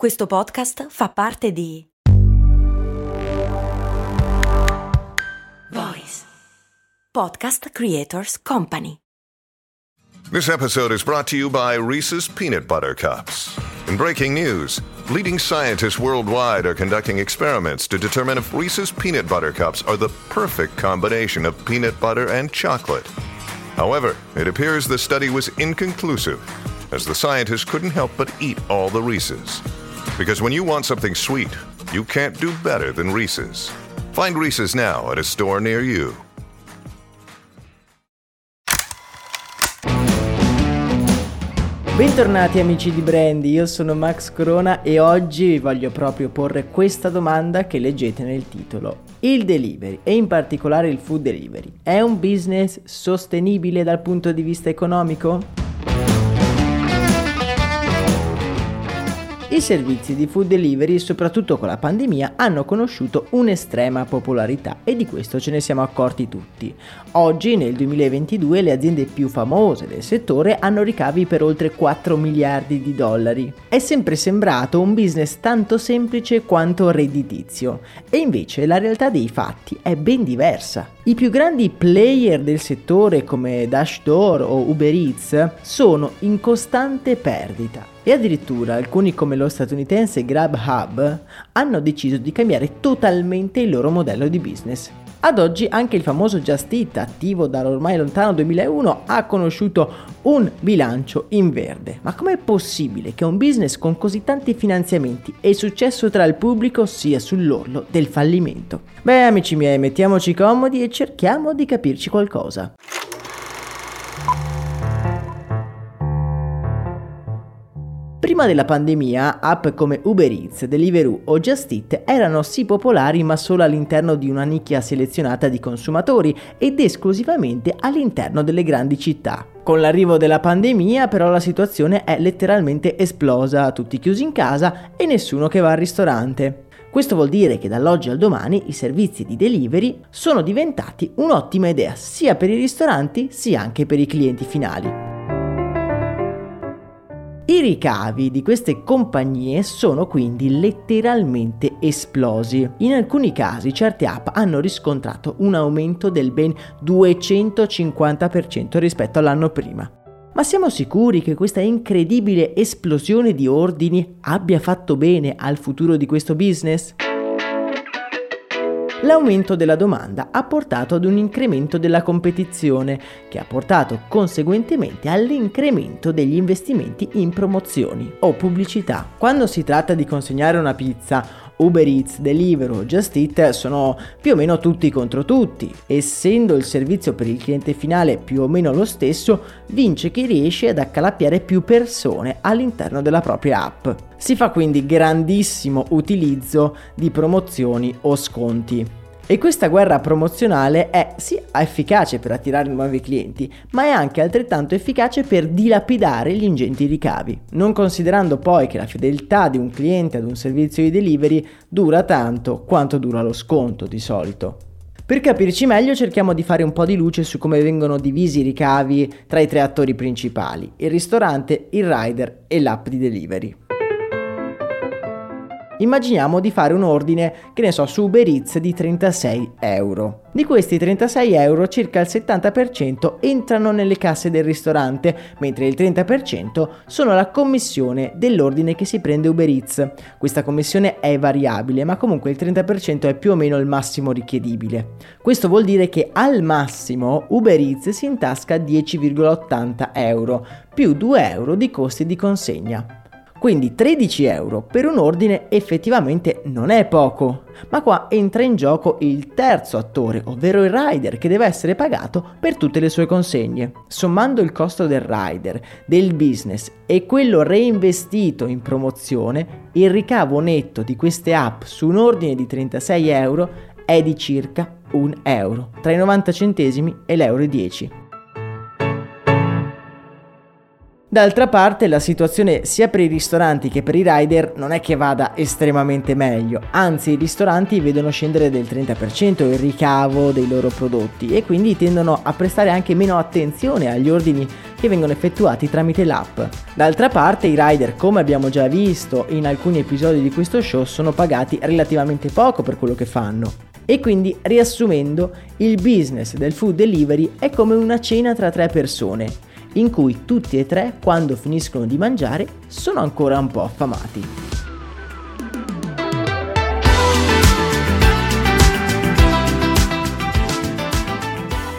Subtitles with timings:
[0.00, 1.86] Questo podcast fa parte di
[5.70, 6.24] Voice
[7.12, 9.02] Podcast Creators Company.
[10.30, 13.54] This episode is brought to you by Reese's Peanut Butter Cups.
[13.88, 19.52] In breaking news, leading scientists worldwide are conducting experiments to determine if Reese's Peanut Butter
[19.52, 23.06] Cups are the perfect combination of peanut butter and chocolate.
[23.76, 26.40] However, it appears the study was inconclusive,
[26.90, 29.60] as the scientists couldn't help but eat all the Reese's.
[30.20, 31.48] Because when you want something sweet,
[31.94, 33.72] you can't do better than Reese's.
[34.12, 36.14] Find Reese's now at a store near you.
[41.96, 47.08] Bentornati amici di Brandy, io sono Max Corona e oggi vi voglio proprio porre questa
[47.08, 49.04] domanda che leggete nel titolo.
[49.20, 54.42] Il delivery e in particolare il food delivery è un business sostenibile dal punto di
[54.42, 55.69] vista economico?
[59.52, 65.06] I servizi di food delivery, soprattutto con la pandemia, hanno conosciuto un'estrema popolarità e di
[65.06, 66.72] questo ce ne siamo accorti tutti.
[67.12, 72.80] Oggi, nel 2022, le aziende più famose del settore hanno ricavi per oltre 4 miliardi
[72.80, 73.52] di dollari.
[73.66, 79.76] È sempre sembrato un business tanto semplice quanto redditizio, e invece la realtà dei fatti
[79.82, 80.98] è ben diversa.
[81.02, 87.86] I più grandi player del settore come Dashdoor o Uber Eats sono in costante perdita
[88.02, 91.20] e addirittura alcuni come lo statunitense Grubhub
[91.52, 94.90] hanno deciso di cambiare totalmente il loro modello di business.
[95.22, 101.26] Ad oggi anche il famoso Just Eat, attivo dall'ormai lontano 2001, ha conosciuto un bilancio
[101.28, 101.98] in verde.
[102.00, 106.86] Ma com'è possibile che un business con così tanti finanziamenti e successo tra il pubblico
[106.86, 108.80] sia sull'orlo del fallimento?
[109.02, 112.72] Beh, amici miei, mettiamoci comodi e cerchiamo di capirci qualcosa.
[118.40, 123.36] Prima della pandemia, app come Uber Eats, Deliveroo o Just Eat erano sì popolari ma
[123.36, 129.46] solo all'interno di una nicchia selezionata di consumatori ed esclusivamente all'interno delle grandi città.
[129.62, 135.04] Con l'arrivo della pandemia però la situazione è letteralmente esplosa, tutti chiusi in casa e
[135.04, 136.64] nessuno che va al ristorante.
[136.90, 141.92] Questo vuol dire che dall'oggi al domani i servizi di delivery sono diventati un'ottima idea
[141.94, 145.19] sia per i ristoranti sia anche per i clienti finali.
[147.50, 152.70] I ricavi di queste compagnie sono quindi letteralmente esplosi.
[152.78, 159.90] In alcuni casi certe app hanno riscontrato un aumento del ben 250% rispetto all'anno prima.
[160.32, 166.06] Ma siamo sicuri che questa incredibile esplosione di ordini abbia fatto bene al futuro di
[166.06, 166.94] questo business?
[169.02, 173.00] L'aumento della domanda ha portato ad un incremento della competizione,
[173.30, 179.06] che ha portato conseguentemente all'incremento degli investimenti in promozioni o pubblicità.
[179.16, 184.36] Quando si tratta di consegnare una pizza Uber Eats, Deliveroo, Just Eat sono più o
[184.36, 185.72] meno tutti contro tutti.
[185.86, 190.68] Essendo il servizio per il cliente finale più o meno lo stesso, vince chi riesce
[190.68, 193.88] ad accalappiare più persone all'interno della propria app.
[194.16, 198.99] Si fa quindi grandissimo utilizzo di promozioni o sconti.
[199.30, 204.74] E questa guerra promozionale è sì efficace per attirare nuovi clienti, ma è anche altrettanto
[204.74, 210.16] efficace per dilapidare gli ingenti ricavi, non considerando poi che la fedeltà di un cliente
[210.16, 214.56] ad un servizio di delivery dura tanto quanto dura lo sconto di solito.
[215.06, 218.42] Per capirci meglio cerchiamo di fare un po' di luce su come vengono divisi i
[218.42, 223.56] ricavi tra i tre attori principali, il ristorante, il rider e l'app di delivery.
[225.80, 230.24] Immaginiamo di fare un ordine, che ne so, su Uber Eats di 36 euro.
[230.30, 236.68] Di questi 36 euro circa il 70% entrano nelle casse del ristorante, mentre il 30%
[236.86, 239.90] sono la commissione dell'ordine che si prende Uber Eats.
[240.18, 244.96] Questa commissione è variabile, ma comunque il 30% è più o meno il massimo richiedibile.
[245.22, 251.54] Questo vuol dire che al massimo Uber Eats si intasca 10,80 euro, più 2 euro
[251.54, 252.99] di costi di consegna.
[253.40, 258.98] Quindi 13 euro per un ordine effettivamente non è poco, ma qua entra in gioco
[259.00, 263.72] il terzo attore, ovvero il rider, che deve essere pagato per tutte le sue consegne.
[263.86, 270.82] Sommando il costo del rider, del business e quello reinvestito in promozione, il ricavo netto
[270.82, 273.50] di queste app su un ordine di 36 euro
[273.86, 277.99] è di circa 1 euro, tra i 90 centesimi e l'euro 10.
[281.12, 284.94] D'altra parte la situazione sia per i ristoranti che per i rider non è che
[284.94, 291.34] vada estremamente meglio, anzi i ristoranti vedono scendere del 30% il ricavo dei loro prodotti
[291.34, 294.46] e quindi tendono a prestare anche meno attenzione agli ordini
[294.78, 296.42] che vengono effettuati tramite l'app.
[296.74, 301.10] D'altra parte i rider, come abbiamo già visto in alcuni episodi di questo show, sono
[301.10, 303.52] pagati relativamente poco per quello che fanno.
[303.84, 309.26] E quindi, riassumendo, il business del food delivery è come una cena tra tre persone,
[309.74, 314.50] in cui tutti e tre, quando finiscono di mangiare, sono ancora un po' affamati.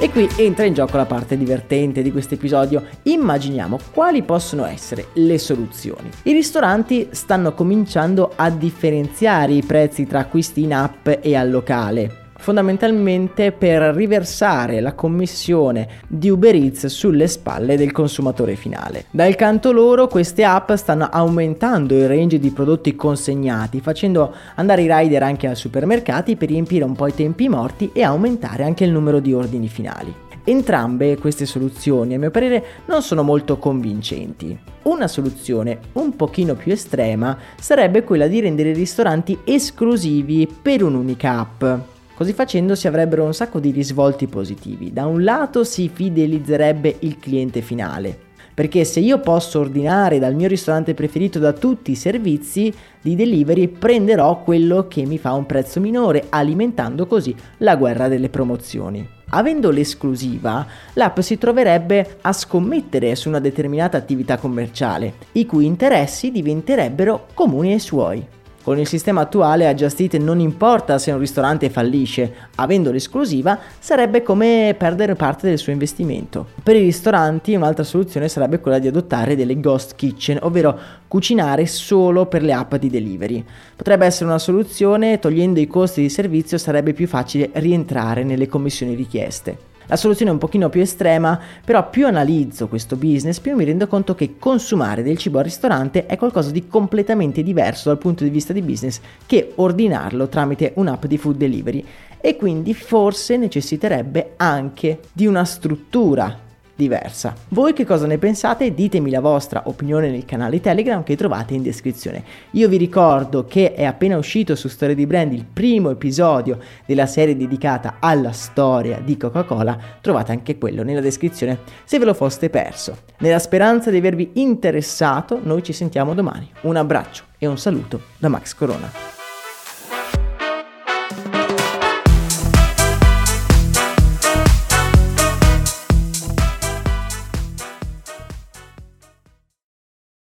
[0.02, 2.84] E qui entra in gioco la parte divertente di questo episodio.
[3.04, 6.10] Immaginiamo quali possono essere le soluzioni.
[6.24, 12.21] I ristoranti stanno cominciando a differenziare i prezzi tra acquisti in app e al locale
[12.42, 19.06] fondamentalmente per riversare la commissione di Uber Eats sulle spalle del consumatore finale.
[19.12, 24.92] Dal canto loro queste app stanno aumentando il range di prodotti consegnati, facendo andare i
[24.92, 28.92] rider anche ai supermercati per riempire un po' i tempi morti e aumentare anche il
[28.92, 30.14] numero di ordini finali.
[30.44, 34.58] Entrambe queste soluzioni, a mio parere, non sono molto convincenti.
[34.84, 41.38] Una soluzione un pochino più estrema sarebbe quella di rendere i ristoranti esclusivi per un'unica
[41.38, 42.00] app.
[42.22, 44.94] Così facendo si avrebbero un sacco di risvolti positivi.
[44.94, 48.16] Da un lato si fidelizzerebbe il cliente finale,
[48.54, 52.72] perché se io posso ordinare dal mio ristorante preferito da tutti i servizi
[53.02, 58.30] di delivery prenderò quello che mi fa un prezzo minore, alimentando così la guerra delle
[58.30, 59.04] promozioni.
[59.30, 60.64] Avendo l'esclusiva,
[60.94, 67.72] l'app si troverebbe a scommettere su una determinata attività commerciale, i cui interessi diventerebbero comuni
[67.72, 68.24] ai suoi.
[68.64, 73.58] Con il sistema attuale a Just Eat non importa se un ristorante fallisce, avendo l'esclusiva
[73.80, 76.46] sarebbe come perdere parte del suo investimento.
[76.62, 80.78] Per i ristoranti un'altra soluzione sarebbe quella di adottare delle ghost kitchen, ovvero
[81.08, 83.44] cucinare solo per le app di delivery.
[83.76, 88.94] Potrebbe essere una soluzione, togliendo i costi di servizio sarebbe più facile rientrare nelle commissioni
[88.94, 89.70] richieste.
[89.88, 93.88] La soluzione è un pochino più estrema, però più analizzo questo business, più mi rendo
[93.88, 98.30] conto che consumare del cibo al ristorante è qualcosa di completamente diverso dal punto di
[98.30, 101.86] vista di business che ordinarlo tramite un'app di food delivery.
[102.20, 106.50] E quindi forse necessiterebbe anche di una struttura
[106.82, 107.36] diversa.
[107.50, 108.74] Voi che cosa ne pensate?
[108.74, 112.24] Ditemi la vostra opinione nel canale Telegram che trovate in descrizione.
[112.52, 117.06] Io vi ricordo che è appena uscito su Storia di Brand il primo episodio della
[117.06, 122.50] serie dedicata alla storia di Coca-Cola, trovate anche quello nella descrizione se ve lo foste
[122.50, 122.98] perso.
[123.20, 126.50] Nella speranza di avervi interessato, noi ci sentiamo domani.
[126.62, 129.21] Un abbraccio e un saluto da Max Corona.